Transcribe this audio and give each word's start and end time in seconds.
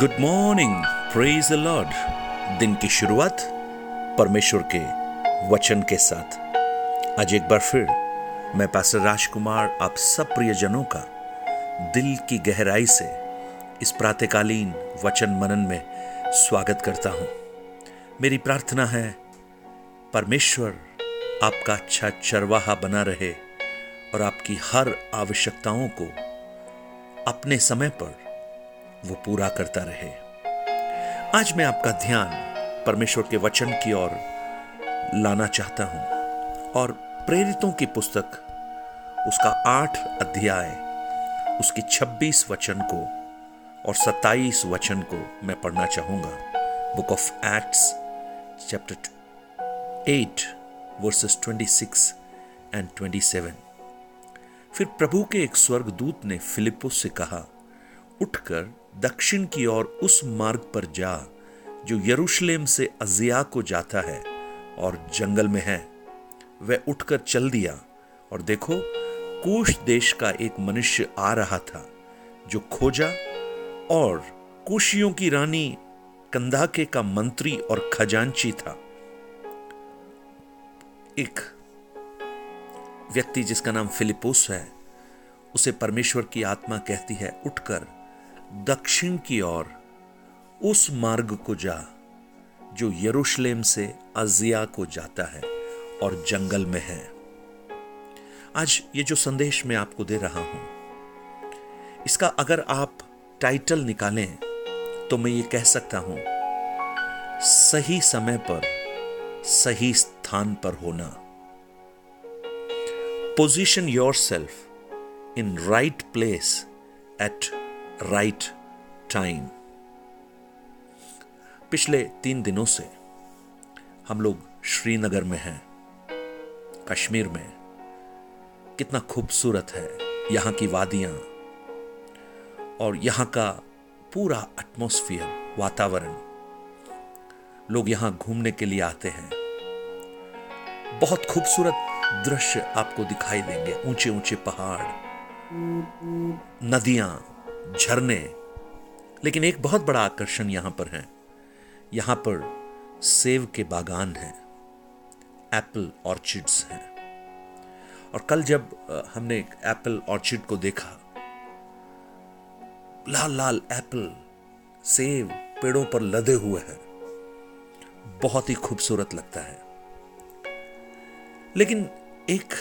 Good 0.00 0.10
morning 0.20 0.84
praise 1.12 1.48
the 1.48 1.52
lord 1.52 1.88
दिन 2.58 2.74
की 2.74 2.88
शुरुआत 2.88 3.36
परमेश्वर 4.18 4.62
के 4.74 4.78
वचन 5.48 5.82
के 5.82 5.96
साथ। 5.96 6.38
आज 7.20 7.34
एक 7.34 7.42
बार 7.42 7.58
फिर 7.58 7.86
मैं 8.56 8.68
पास्टर 8.68 8.98
राजकुमार 8.98 9.78
आप 9.82 9.96
सब 9.96 10.34
प्रियजनों 10.34 10.84
का 10.84 11.00
दिल 11.94 12.16
की 12.28 12.38
गहराई 12.38 12.86
से 12.86 13.04
इस 13.82 13.92
प्रातकालीन 13.92 14.74
वचन 15.04 15.30
मनन 15.30 15.58
में 15.58 15.82
स्वागत 16.26 16.82
करता 16.84 17.10
हूँ। 17.10 17.28
मेरी 18.20 18.38
प्रार्थना 18.38 18.86
है, 18.86 19.16
परमेश्वर 20.12 20.74
आपका 21.42 21.74
अच्छा 21.74 22.10
चरवाहा 22.10 22.74
बना 22.74 23.02
रहे 23.02 23.32
और 24.14 24.22
आपकी 24.22 24.58
हर 24.72 24.94
आवश्यकताओं 25.14 25.88
को 25.88 26.12
अपने 27.30 27.58
समय 27.58 27.88
पर 27.88 28.29
वो 29.06 29.14
पूरा 29.14 29.48
करता 29.48 29.82
रहे। 29.82 30.08
आज 31.34 31.52
मैं 31.56 31.64
आपका 31.64 31.90
ध्यान 31.98 32.30
परमेश्वर 32.86 33.24
के 33.30 33.36
वचन 33.36 33.70
की 33.84 33.92
ओर 33.92 34.10
लाना 35.14 35.46
चाहता 35.46 35.84
हूँ 35.84 36.72
और 36.72 36.92
प्रेरितों 37.26 37.70
की 37.72 37.86
पुस्तक, 37.86 38.24
उसका 39.28 39.50
आठ 39.68 39.96
अध्याय, 40.22 40.68
उसकी 41.60 41.82
छब्बीस 41.90 42.44
वचन 42.50 42.82
को 42.92 43.00
और 43.88 43.94
सत्ताईस 43.94 44.62
वचन 44.66 45.02
को 45.12 45.46
मैं 45.46 45.60
पढ़ना 45.60 45.86
चाहूँगा। 45.86 46.30
Book 46.96 47.12
of 47.12 47.30
Acts 47.46 47.90
chapter 48.68 50.04
eight 50.08 50.42
verses 51.00 51.38
twenty 51.42 51.66
six 51.68 52.14
and 52.74 52.88
twenty 52.96 53.20
seven 53.20 53.54
फिर 54.72 54.86
प्रभु 54.98 55.22
के 55.24 55.42
एक 55.42 55.56
स्वर्गदूत 55.56 56.24
ने 56.24 56.38
फिलिपुस 56.38 57.02
से 57.02 57.08
कहा, 57.08 57.46
उठकर 58.22 58.70
दक्षिण 58.98 59.44
की 59.44 59.66
ओर 59.66 59.84
उस 60.02 60.20
मार्ग 60.24 60.60
पर 60.60 60.84
जा, 60.84 61.26
जो 61.84 62.00
यरूशलेम 62.04 62.64
से 62.64 62.88
अजिया 63.02 63.42
को 63.42 63.62
जाता 63.62 64.00
है 64.00 64.20
और 64.76 65.10
जंगल 65.14 65.48
में 65.48 65.62
है। 65.62 65.88
वह 66.62 66.78
उठकर 66.88 67.18
चल 67.18 67.50
दिया 67.50 67.80
और 68.32 68.42
देखो, 68.42 68.72
कुश 69.42 69.78
देश 69.78 70.12
का 70.12 70.30
एक 70.30 70.60
मनुष्य 70.60 71.08
आ 71.18 71.32
रहा 71.32 71.58
था, 71.58 71.88
जो 72.48 72.60
खोजा 72.60 73.06
और 73.90 74.18
कुशियों 74.68 75.12
की 75.12 75.28
रानी 75.28 75.76
कंधाके 76.32 76.84
का 76.84 77.02
मंत्री 77.02 77.56
और 77.56 77.90
खजांची 77.92 78.52
था। 78.52 78.78
एक 81.18 81.40
व्यक्ति 83.12 83.42
जिसका 83.42 83.72
नाम 83.72 83.88
फिलिपोस 83.88 84.50
है, 84.50 84.72
उसे 85.54 85.72
परमेश्वर 85.72 86.22
की 86.22 86.42
आत्मा 86.42 86.78
कहती 86.78 87.14
है, 87.14 87.42
उठकर 87.46 87.99
दक्षिण 88.50 89.16
की 89.16 89.40
ओर, 89.40 89.66
उस 90.60 90.90
मार्ग 90.92 91.34
को 91.46 91.54
जा, 91.54 91.74
जो 92.74 92.90
यरूशलेम 92.94 93.60
से 93.62 93.84
अजिया 94.16 94.64
को 94.66 94.86
जाता 94.86 95.24
है 95.24 95.40
और 96.02 96.14
जंगल 96.28 96.66
में 96.66 96.80
है। 96.80 97.00
आज 98.56 98.82
ये 98.96 99.02
जो 99.02 99.14
संदेश 99.16 99.64
मैं 99.66 99.76
आपको 99.76 100.04
दे 100.04 100.16
रहा 100.16 100.40
हूँ, 100.40 100.60
इसका 102.06 102.26
अगर 102.38 102.64
आप 102.68 102.98
टाइटल 103.40 103.80
निकालें 103.80 104.36
तो 105.10 105.18
मैं 105.18 105.30
ये 105.30 105.42
कह 105.42 105.62
सकता 105.66 105.98
हूँ, 105.98 106.18
सही 107.42 108.00
समय 108.00 108.36
पर, 108.50 108.60
सही 109.44 109.92
स्थान 109.94 110.54
पर 110.54 110.74
होना। 110.74 111.12
Position 113.36 113.88
yourself 114.16 115.38
in 115.38 115.56
right 115.60 116.02
place 116.12 116.66
at 117.22 117.50
right 118.02 118.44
time 119.12 119.46
पिछले 121.70 122.02
तीन 122.22 122.42
दिनों 122.42 122.64
से 122.64 122.88
हम 124.08 124.20
लोग 124.20 124.64
श्रीनगर 124.64 125.24
में 125.24 125.38
हैं, 125.38 125.60
कश्मीर 126.88 127.28
में। 127.28 127.52
कितना 128.78 128.98
खूबसूरत 129.10 129.72
है 129.74 129.86
यहाँ 130.34 130.52
की 130.52 130.66
वादियाँ 130.66 131.12
और 132.80 132.96
यहाँ 132.96 133.26
का 133.26 133.50
पूरा 134.14 134.46
एटमॉस्फियर 134.60 135.56
वातावरण। 135.58 136.14
लोग 137.70 137.90
यहाँ 137.90 138.16
घूमने 138.16 138.52
के 138.52 138.66
लिए 138.66 138.80
आते 138.80 139.08
हैं। 139.08 139.30
बहुत 141.00 141.26
खूबसूरत 141.30 141.74
दृश्य 142.28 142.60
आपको 142.60 143.04
दिखाई 143.04 143.42
देंगे 143.42 143.82
ऊँचे 143.90 144.10
ऊँचे 144.10 144.36
पहाड़, 144.48 144.86
नदियाँ 146.64 147.29
झरने। 147.80 148.34
लेकिन 149.24 149.44
एक 149.44 149.62
बहुत 149.62 149.82
बड़ा 149.82 150.04
आकर्षण 150.04 150.50
यहाँ 150.50 150.70
पर 150.70 150.88
है। 150.88 151.08
यहाँ 151.94 152.16
पर 152.16 152.60
सेव 153.02 153.48
के 153.54 153.64
बागान 153.64 154.16
हैं, 154.16 154.44
एप्पल 155.54 155.92
ऑर्चिड्स 156.06 156.64
हैं। 156.64 156.90
और 158.14 158.20
कल 158.20 158.42
जब 158.42 158.76
हमने 159.14 159.38
एक 159.38 159.50
एप्पल 159.64 160.02
ऑर्चिड 160.08 160.40
को 160.40 160.56
देखा, 160.56 161.00
लाल 163.08 163.36
लाल 163.36 163.62
एप्पल, 163.72 164.16
सेव 164.84 165.28
पेड़ों 165.32 165.84
पर 165.84 166.00
लदे 166.00 166.32
हुए 166.32 166.60
हैं। 166.60 166.90
बहुत 168.22 168.48
ही 168.48 168.54
खूबसूरत 168.54 169.14
लगता 169.14 169.40
है। 169.40 169.62
लेकिन 171.56 171.90
एक 172.30 172.54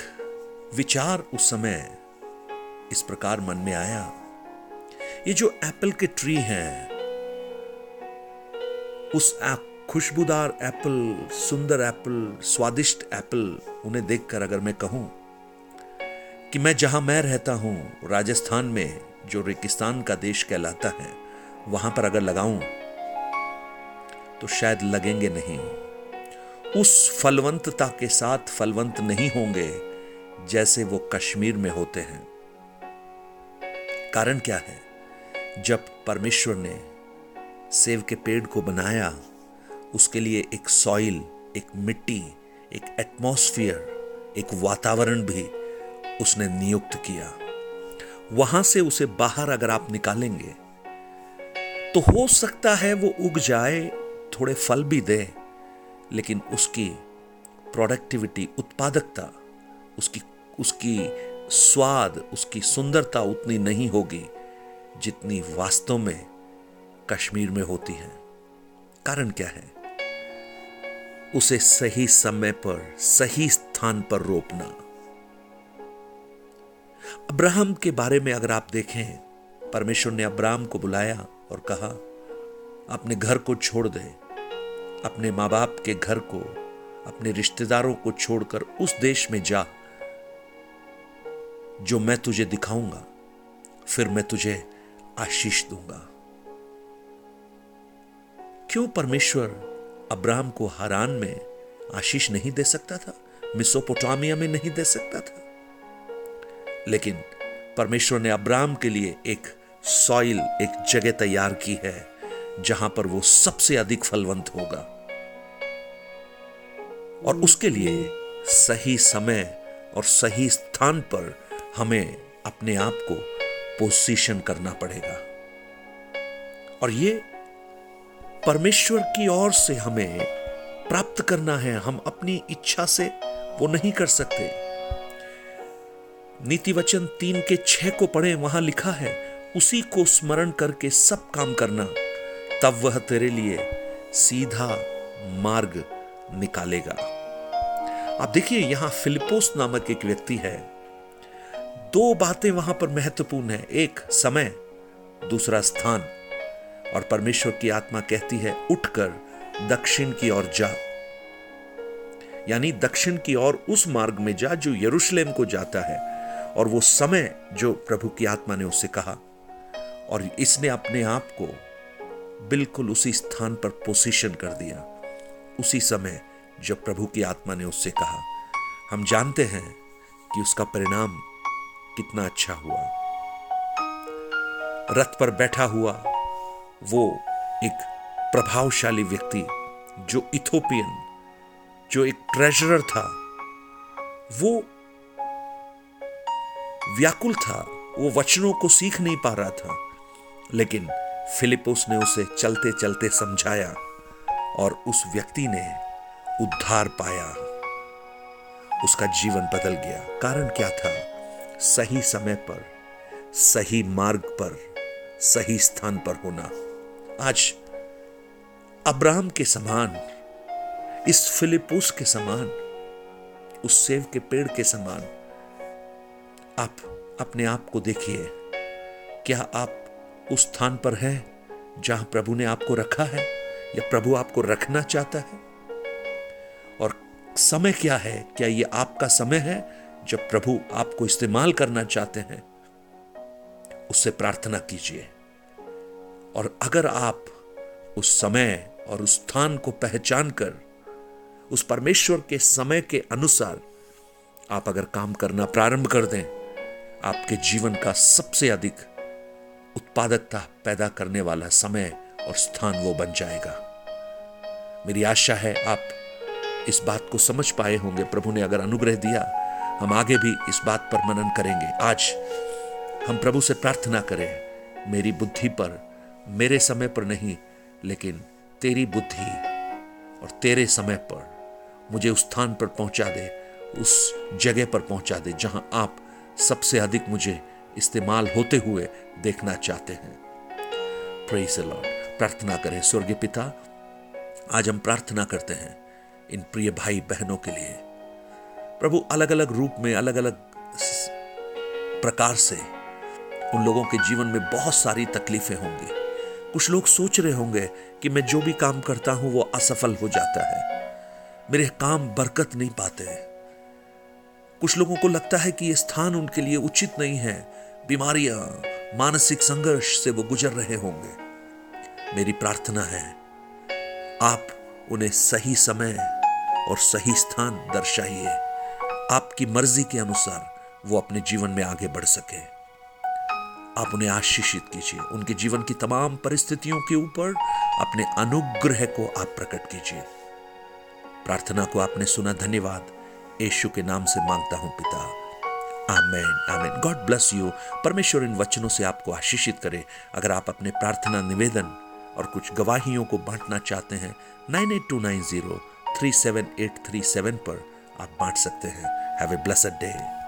विचार 0.75 1.19
उस 1.19 1.49
समय 1.49 1.97
इस 2.91 3.01
प्रकार 3.01 3.41
मन 3.41 3.57
में 3.57 3.73
आया 3.73 4.18
ये 5.27 5.33
जो 5.33 5.49
एप्पल 5.63 5.91
के 5.91 6.07
ट्री 6.07 6.35
हैं, 6.35 6.89
उस 9.15 9.39
खुशबूदार 9.89 10.57
एप्पल, 10.61 11.27
सुंदर 11.31 11.81
एप्पल, 11.81 12.37
स्वादिष्ट 12.41 13.03
एप्पल, 13.13 13.59
उन्हें 13.85 14.05
देखकर 14.07 14.41
अगर 14.41 14.59
मैं 14.59 14.73
कहूँ 14.73 15.11
कि 16.53 16.59
मैं 16.59 16.75
जहाँ 16.75 17.01
मैं 17.01 17.21
रहता 17.21 17.53
हूँ, 17.53 17.75
राजस्थान 18.03 18.65
में, 18.65 18.99
जो 19.25 19.41
रेगिस्तान 19.41 20.01
का 20.01 20.15
देश 20.15 20.43
कहलाता 20.43 20.89
है, 20.89 21.13
वहाँ 21.67 21.91
पर 21.91 22.05
अगर 22.05 22.21
लगाऊँ 22.21 22.59
तो 24.41 24.47
शायद 24.47 24.83
लगेंगे 24.83 25.29
नहीं। 25.29 25.59
उस 26.81 27.21
फलवंतता 27.21 27.87
के 27.87 28.07
साथ 28.07 28.37
फलवंत 28.37 28.99
नहीं 28.99 29.29
होंगे, 29.29 29.71
जैसे 30.47 30.83
वो 30.83 31.09
कश्मीर 31.13 31.57
में 31.57 31.69
होते 31.69 31.99
हैं। 31.99 32.27
कारण 34.13 34.39
क्या 34.39 34.57
है? 34.57 34.88
जब 35.57 35.85
परमेश्वर 36.07 36.55
ने 36.55 36.79
सेव 37.73 38.03
के 38.09 38.15
पेड़ 38.15 38.45
को 38.45 38.61
बनाया, 38.61 39.13
उसके 39.95 40.19
लिए 40.19 40.39
एक 40.53 40.69
सॉइल 40.69 41.15
एक 41.57 41.67
मिट्टी, 41.75 42.23
एक 42.73 42.95
एटमॉस्फियर 42.99 44.33
एक 44.37 44.53
वातावरण 44.53 45.21
भी 45.21 45.43
उसने 46.21 46.47
नियुक्त 46.49 46.95
किया। 47.05 47.31
वहाँ 48.33 48.63
से 48.63 48.79
उसे 48.79 49.05
बाहर 49.19 49.49
अगर 49.49 49.69
आप 49.69 49.91
निकालेंगे 49.91 50.55
तो 51.93 51.99
हो 52.01 52.27
सकता 52.27 52.73
है 52.75 52.93
वो 52.93 53.13
उग 53.19 53.39
जाए, 53.39 53.87
थोड़े 54.33 54.53
फल 54.53 54.83
भी 54.83 55.01
दे, 55.01 55.27
लेकिन 56.13 56.41
उसकी 56.53 56.89
प्रोडक्टिविटी 57.73 58.47
उत्पादकता, 58.57 59.31
उसकी 59.97 60.21
उसकी 60.59 60.97
स्वाद, 61.51 62.17
उसकी 62.33 62.61
सुंदरता 62.61 63.21
उतनी 63.21 63.57
नहीं 63.57 63.89
होगी। 63.89 64.25
जितनी 64.99 65.39
वास्तव 65.39 65.97
में 65.97 66.25
कश्मीर 67.09 67.51
में 67.51 67.63
होती 67.63 67.93
है। 67.93 68.11
कारण 69.05 69.29
क्या 69.29 69.47
है? 69.47 69.79
उसे 71.35 71.57
सही 71.57 72.07
समय 72.07 72.51
पर, 72.51 72.95
सही 72.99 73.49
स्थान 73.49 74.01
पर 74.01 74.21
रोपना 74.21 74.75
अब्राहम 77.29 77.73
के 77.73 77.91
बारे 77.91 78.19
में 78.19 78.33
अगर 78.33 78.51
आप 78.51 78.67
देखें, 78.71 79.17
परमेश्वर 79.71 80.13
ने 80.13 80.23
अब्राहम 80.23 80.65
को 80.65 80.79
बुलाया 80.79 81.27
और 81.51 81.59
कहा, 81.59 81.87
अपने 82.95 83.15
घर 83.15 83.37
को 83.37 83.55
छोड़ 83.55 83.87
दे। 83.87 83.99
अपने 85.05 85.31
माँ 85.31 85.49
बाप 85.49 85.75
के 85.85 85.93
घर 85.93 86.19
को, 86.19 86.39
अपने 87.11 87.31
रिश्तेदारों 87.31 87.93
को 87.93 88.11
छोड़कर 88.11 88.61
उस 88.61 88.99
देश 88.99 89.31
में 89.31 89.43
जा, 89.43 89.65
जो 91.81 91.99
मैं 91.99 92.17
तुझे 92.17 92.45
दिखाऊँगा। 92.45 93.05
फिर 93.87 94.09
मैं 94.09 94.23
तुझे 94.23 94.69
आशीष 95.19 95.63
दूँगा। 95.63 96.09
क्यों 98.71 98.87
परमेश्वर 98.87 99.47
अब्राहम 100.11 100.49
को 100.49 100.67
हरान 100.67 101.09
में 101.09 101.39
आशीष 101.95 102.31
नहीं 102.31 102.51
दे 102.51 102.63
सकता 102.63 102.97
था? 102.97 103.13
मिसोपोटामिया 103.55 104.35
में 104.35 104.47
नहीं 104.47 104.71
दे 104.71 104.83
सकता 104.83 105.19
था? 105.19 105.43
लेकिन 106.87 107.15
परमेश्वर 107.77 108.19
ने 108.19 108.29
अब्राहम 108.29 108.75
के 108.75 108.89
लिए 108.89 109.15
एक 109.25 109.47
सॉइल, 109.83 110.39
एक 110.39 110.85
जगह 110.89 111.11
तैयार 111.11 111.53
की 111.53 111.79
है, 111.83 112.07
जहाँ 112.59 112.89
पर 112.89 113.07
वो 113.07 113.21
सबसे 113.21 113.75
अधिक 113.75 114.03
फलवंत 114.03 114.49
होगा। 114.55 114.95
और 117.25 117.35
उसके 117.35 117.69
लिए 117.69 118.09
सही 118.45 118.97
समय 118.97 119.65
और 119.97 120.03
सही 120.03 120.49
स्थान 120.49 121.01
पर 121.01 121.39
हमें 121.75 122.21
अपने 122.45 122.75
आप 122.75 122.93
को 122.93 123.28
पोजीशन 123.79 124.39
करना 124.39 124.71
पड़ेगा। 124.71 125.17
और 126.83 126.91
ये 126.91 127.21
परमेश्वर 128.45 128.99
की 129.01 129.27
ओर 129.27 129.51
से 129.51 129.75
हमें 129.75 130.19
प्राप्त 130.89 131.21
करना 131.21 131.57
है। 131.57 131.73
हम 131.73 132.01
अपनी 132.07 132.43
इच्छा 132.49 132.85
से 132.85 133.07
वो 133.59 133.67
नहीं 133.67 133.91
कर 133.91 134.05
सकते। 134.05 134.69
नीति 136.47 136.71
वचन 136.71 137.05
तीन 137.05 137.41
के 137.41 137.57
छह 137.67 137.89
को 137.89 138.07
पढ़े, 138.07 138.33
वहाँ 138.33 138.61
लिखा 138.61 138.91
है, 138.91 139.29
उसी 139.55 139.81
को 139.81 140.05
स्मरण 140.05 140.51
करके 140.51 140.89
सब 140.89 141.29
काम 141.31 141.53
करना, 141.53 141.85
तब 142.63 142.79
वह 142.83 142.97
तेरे 142.97 143.29
लिए 143.29 143.69
सीधा 144.13 144.83
मार्ग 145.25 145.83
निकालेगा। 146.33 147.15
आप 148.21 148.29
देखिए, 148.29 148.59
यहाँ 148.59 148.89
फिलिपोस 148.89 149.53
नामक 149.57 149.91
एक 149.91 150.05
व्यक्ति 150.05 150.35
है। 150.35 150.78
दो 151.93 152.13
बातें 152.13 152.51
वहाँ 152.51 152.73
पर 152.73 152.87
महत्वपूर्ण 152.87 153.49
है। 153.49 153.67
एक, 153.71 153.99
समय, 153.99 154.43
दूसरा, 155.29 155.61
स्थान। 155.61 156.01
और 156.95 157.01
परमेश्वर 157.11 157.51
की 157.51 157.69
आत्मा 157.69 157.99
कहती 157.99 158.37
है, 158.37 158.67
उठकर 158.71 159.07
दक्षिण 159.67 160.11
की 160.11 160.29
ओर 160.29 160.51
जा। 160.55 160.67
यानी 162.49 162.71
दक्षिण 162.71 163.17
की 163.17 163.35
ओर 163.35 163.65
उस 163.69 163.87
मार्ग 163.87 164.19
में 164.19 164.35
जा 164.35 164.49
जो 164.49 164.75
यरूशलेम 164.75 165.31
को 165.31 165.45
जाता 165.45 165.81
है। 165.81 166.09
और 166.53 166.67
वो 166.67 166.81
समय 166.81 167.35
जो 167.53 167.73
प्रभु 167.73 168.09
की 168.09 168.25
आत्मा 168.25 168.55
ने 168.55 168.63
उससे 168.63 168.87
कहा। 168.87 169.11
और 170.09 170.29
इसने 170.39 170.67
अपने 170.67 171.03
आप 171.03 171.27
को 171.41 171.45
बिल्कुल 172.47 172.89
उसी 172.89 173.13
स्थान 173.13 173.55
पर 173.55 173.69
पोजीशन 173.69 174.29
कर 174.29 174.47
दिया। 174.47 175.01
उसी 175.59 175.79
समय 175.79 176.21
जब 176.63 176.83
प्रभु 176.83 177.05
की 177.05 177.21
आत्मा 177.21 177.55
ने 177.55 177.65
उससे 177.65 177.91
कहा। 177.91 178.21
हम 178.91 179.03
जानते 179.03 179.43
हैं 179.43 179.75
कि 180.35 180.41
उसका 180.41 180.63
परिणाम 180.63 181.21
कितना 181.99 182.25
अच्छा 182.25 182.53
हुआ। 182.53 182.81
रथ 184.91 185.19
पर 185.19 185.31
बैठा 185.31 185.63
हुआ 185.63 185.91
वो 186.83 187.19
एक 187.63 187.77
प्रभावशाली 188.31 189.03
व्यक्ति, 189.03 189.47
जो 189.99 190.31
इथोपियन, 190.33 191.05
जो 191.91 192.05
एक 192.05 192.15
ट्रेजरर 192.33 192.81
था, 192.81 193.01
वो 194.39 194.63
व्याकुल 196.97 197.35
था, 197.35 197.65
वो 197.97 198.19
वचनों 198.19 198.53
को 198.53 198.67
सीख 198.67 199.01
नहीं 199.01 199.17
पा 199.17 199.33
रहा 199.33 199.49
था, 199.49 199.77
लेकिन 200.53 200.89
फिलिपोस 201.39 201.85
ने 201.89 201.97
उसे 201.97 202.25
चलते 202.35 202.71
चलते 202.71 203.09
समझाया 203.09 203.73
और 204.55 204.83
उस 204.87 205.03
व्यक्ति 205.13 205.47
ने 205.47 205.75
उद्धार 206.43 206.87
पाया। 206.87 207.27
उसका 208.83 209.05
जीवन 209.05 209.41
बदल 209.41 209.73
गया। 209.73 210.19
कारण 210.19 210.47
क्या 210.47 210.69
था? 210.69 211.08
सही 211.61 212.01
समय 212.01 212.35
पर, 212.35 212.65
सही 213.33 213.83
मार्ग 213.83 214.19
पर, 214.19 214.73
सही 215.21 215.57
स्थान 215.57 215.97
पर 215.97 216.15
होना। 216.15 216.43
आज 217.25 217.53
अब्राहम 218.87 219.29
के 219.29 219.43
समान, 219.43 219.99
इस 221.07 221.39
फिलिपोस 221.39 221.91
के 221.91 222.05
समान, 222.05 222.45
उस 223.65 223.87
सेव 223.87 224.05
के 224.13 224.19
पेड़ 224.19 224.47
के 224.47 224.63
समान, 224.63 225.01
आप 226.59 226.75
अपने 227.21 227.45
आप 227.45 227.69
को 227.69 227.79
देखिए, 227.79 228.29
क्या 229.25 229.49
आप 229.53 229.85
उस 230.31 230.41
स्थान 230.41 230.77
पर 230.77 230.93
है 230.93 231.25
जहाँ 231.79 232.03
प्रभु 232.03 232.35
ने 232.35 232.45
आपको 232.45 232.75
रखा 232.75 233.03
है, 233.03 233.25
या 233.75 233.89
प्रभु 233.89 234.15
आपको 234.15 234.41
रखना 234.41 234.81
चाहता 234.81 235.19
है? 235.19 235.39
और 236.81 236.93
समय 237.37 237.71
क्या 237.71 237.97
है? 237.97 238.27
क्या 238.37 238.47
ये 238.47 238.63
आपका 238.63 239.07
समय 239.07 239.37
है? 239.37 239.78
जब 240.09 240.29
प्रभु 240.29 240.59
आपको 240.73 241.05
इस्तेमाल 241.05 241.53
करना 241.53 241.83
चाहते 241.83 242.19
हैं, 242.19 242.43
उससे 243.87 244.11
प्रार्थना 244.11 244.57
कीजिए। 244.57 245.07
और 246.35 246.59
अगर 246.61 246.87
आप 246.87 247.25
उस 247.97 248.21
समय 248.21 248.71
और 248.87 249.01
उस 249.01 249.15
स्थान 249.15 249.57
को 249.57 249.71
पहचान 249.71 250.29
कर 250.29 250.53
उस 251.51 251.63
परमेश्वर 251.63 252.17
के 252.29 252.37
समय 252.37 252.81
के 252.81 253.03
अनुसार 253.11 253.59
आप 254.51 254.69
अगर 254.69 254.81
काम 254.81 255.13
करना 255.13 255.45
प्रारंभ 255.45 255.87
कर 255.87 256.05
दें, 256.05 256.23
आपके 257.03 257.35
जीवन 257.35 257.75
का 257.75 257.91
सबसे 257.91 258.49
अधिक 258.49 258.75
उत्पादकता 259.75 260.39
पैदा 260.65 260.87
करने 260.87 261.21
वाला 261.21 261.47
समय 261.47 262.15
और 262.27 262.33
स्थान 262.33 262.83
वो 262.83 262.93
बन 262.93 263.13
जाएगा। 263.13 263.65
मेरी 264.87 265.03
आशा 265.03 265.35
है 265.35 265.65
आप 265.65 265.79
इस 266.69 266.81
बात 266.83 267.09
को 267.11 267.17
समझ 267.17 267.51
पाए 267.51 267.75
होंगे। 267.75 268.03
प्रभु 268.03 268.31
ने 268.31 268.41
अगर 268.41 268.59
अनुग्रह 268.59 268.95
दिया 268.95 269.38
हम 269.79 269.93
आगे 269.93 270.17
भी 270.17 270.35
इस 270.49 270.61
बात 270.65 270.89
पर 270.93 270.97
मनन 271.05 271.29
करेंगे। 271.37 271.65
आज 271.65 272.13
हम 273.07 273.17
प्रभु 273.17 273.41
से 273.41 273.53
प्रार्थना 273.53 274.01
करें, 274.01 274.91
मेरी 274.91 275.11
बुद्धि 275.11 275.49
पर, 275.49 275.89
मेरे 276.27 276.59
समय 276.59 276.87
पर 276.87 277.03
नहीं, 277.03 277.37
लेकिन 277.85 278.21
तेरी 278.61 278.85
बुद्धि 278.85 279.31
और 280.21 280.39
तेरे 280.41 280.65
समय 280.65 280.95
पर 280.95 281.27
मुझे 281.91 282.09
उस 282.09 282.19
स्थान 282.19 282.53
पर 282.53 282.65
पहुँचा 282.65 283.05
दे, 283.05 283.27
उस 283.81 284.13
जगह 284.41 284.65
पर 284.65 284.79
पहुँचा 284.79 285.19
दे, 285.19 285.33
जहाँ 285.33 285.69
आप 285.73 285.95
सबसे 286.37 286.79
अधिक 286.79 287.09
मुझे 287.09 287.39
इस्तेमाल 287.77 288.27
होते 288.35 288.57
हुए 288.57 288.89
देखना 289.23 289.53
चाहते 289.53 289.93
हैं। 289.93 290.17
लॉर्ड 291.33 291.85
प्रार्थना 292.17 292.55
करें, 292.55 292.81
स्वर्गीय 292.81 293.15
पिता, 293.15 293.51
आज 294.51 294.69
हम 294.69 294.79
प्रार्थना 294.79 295.23
करते 295.23 295.53
हैं 295.53 295.77
इन 296.31 296.41
प्रिय 296.41 296.71
भाई 296.71 296.99
बहनों 296.99 297.37
के 297.37 297.51
लिए। 297.51 297.88
प्रभु 298.79 298.99
अलग 299.11 299.31
अलग 299.31 299.51
रूप 299.51 299.75
में 299.79 299.93
अलग 299.95 300.15
अलग 300.15 300.37
प्रकार 302.01 302.35
से 302.35 302.55
उन 303.53 303.65
लोगों 303.65 303.83
के 303.83 303.97
जीवन 303.97 304.27
में 304.27 304.41
बहुत 304.41 304.73
सारी 304.73 305.05
तकलीफें 305.05 305.55
होंगी। 305.55 305.87
कुछ 306.53 306.69
लोग 306.69 306.85
सोच 306.85 307.19
रहे 307.19 307.31
होंगे 307.31 307.69
कि 308.01 308.09
मैं 308.09 308.25
जो 308.25 308.41
भी 308.41 308.53
काम 308.53 308.81
करता 308.81 309.11
हूँ, 309.11 309.31
वो 309.33 309.41
असफल 309.55 309.95
हो 309.95 310.07
जाता 310.07 310.45
है। 310.47 310.61
मेरे 311.51 311.65
काम 311.65 312.07
बरकत 312.09 312.55
नहीं 312.55 312.69
पाते 312.69 313.05
कुछ 314.61 314.77
लोगों 314.77 314.95
को 314.95 315.07
लगता 315.07 315.37
है 315.37 315.51
कि 315.51 315.65
यह 315.65 315.75
स्थान 315.75 316.15
उनके 316.15 316.41
लिए 316.41 316.55
उचित 316.55 316.99
नहीं 316.99 317.17
है। 317.17 317.35
बीमारियाँ, 317.87 318.61
मानसिक 318.97 319.41
संघर्ष 319.41 319.97
से 320.03 320.11
वो 320.11 320.23
गुजर 320.23 320.51
रहे 320.51 320.75
होंगे। 320.75 322.15
मेरी 322.15 322.31
प्रार्थना 322.31 322.83
है, 322.83 323.03
आप 324.21 324.47
उन्हें 324.91 325.09
सही 325.09 325.55
समय 325.55 325.97
और 326.69 326.77
सही 326.77 327.13
स्थान 327.15 327.67
दर्शाइए। 327.73 328.48
आपकी 329.11 329.45
मर्ज़ी 329.45 329.83
के 329.83 329.99
अनुसार 329.99 330.55
वो 330.85 330.97
अपने 330.97 331.21
जीवन 331.21 331.49
में 331.49 331.63
आगे 331.63 331.87
बढ़ 331.87 332.05
सके। 332.05 332.37
आप 333.81 333.91
उन्हें 333.93 334.09
आशीषित 334.09 334.61
कीजिए। 334.73 334.99
उनके 334.99 335.33
जीवन 335.33 335.61
की 335.61 335.73
तमाम 335.73 336.15
परिस्थितियों 336.15 336.81
के 336.81 336.95
ऊपर 336.95 337.33
अपने 337.79 338.03
अनुग्रह 338.17 338.85
को 338.85 339.21
आप 339.21 339.27
प्रकट 339.27 339.71
कीजिए। 339.71 340.01
प्रार्थना 341.25 341.65
को 341.65 341.79
आपने 341.79 342.05
सुना। 342.05 342.33
धन्यवाद। 342.33 342.85
यीशु 343.41 343.69
के 343.69 343.81
नाम 343.81 344.05
से 344.05 344.27
माँगता 344.29 344.57
हूँ 344.57 344.71
पिता। 344.71 344.97
Amen. 345.93 346.45
Amen. 346.49 346.81
God 346.81 346.97
bless 346.97 347.31
you. 347.33 347.51
परमेश्वर 347.83 348.23
इन 348.23 348.35
वचनों 348.35 348.69
से 348.69 348.83
आपको 348.83 349.11
आशीषित 349.11 349.59
करे। 349.63 349.85
अगर 350.15 350.31
आप 350.31 350.49
अपने 350.49 350.69
प्रार्थना, 350.69 351.21
निवेदन 351.21 351.65
और 352.17 352.25
कुछ 352.25 352.53
गवाहियों 352.53 353.05
को 353.05 353.17
बांटना 353.17 353.57
चाहते 353.57 353.95
हैं, 353.95 354.15
nine 354.49 354.71
eight 354.71 354.81
two 354.89 354.99
nine 354.99 355.23
zero 355.23 355.61
three 355.99 356.11
seven 356.11 356.47
eight 356.59 356.71
three 356.87 357.01
seven 357.01 357.31
पर 357.31 357.68
आप 358.01 358.17
बांट 358.19 358.37
सकते 358.37 358.67
हैं। 358.67 359.17
Have 359.21 359.33
a 359.33 359.37
blessed 359.37 359.79
day 359.79 360.18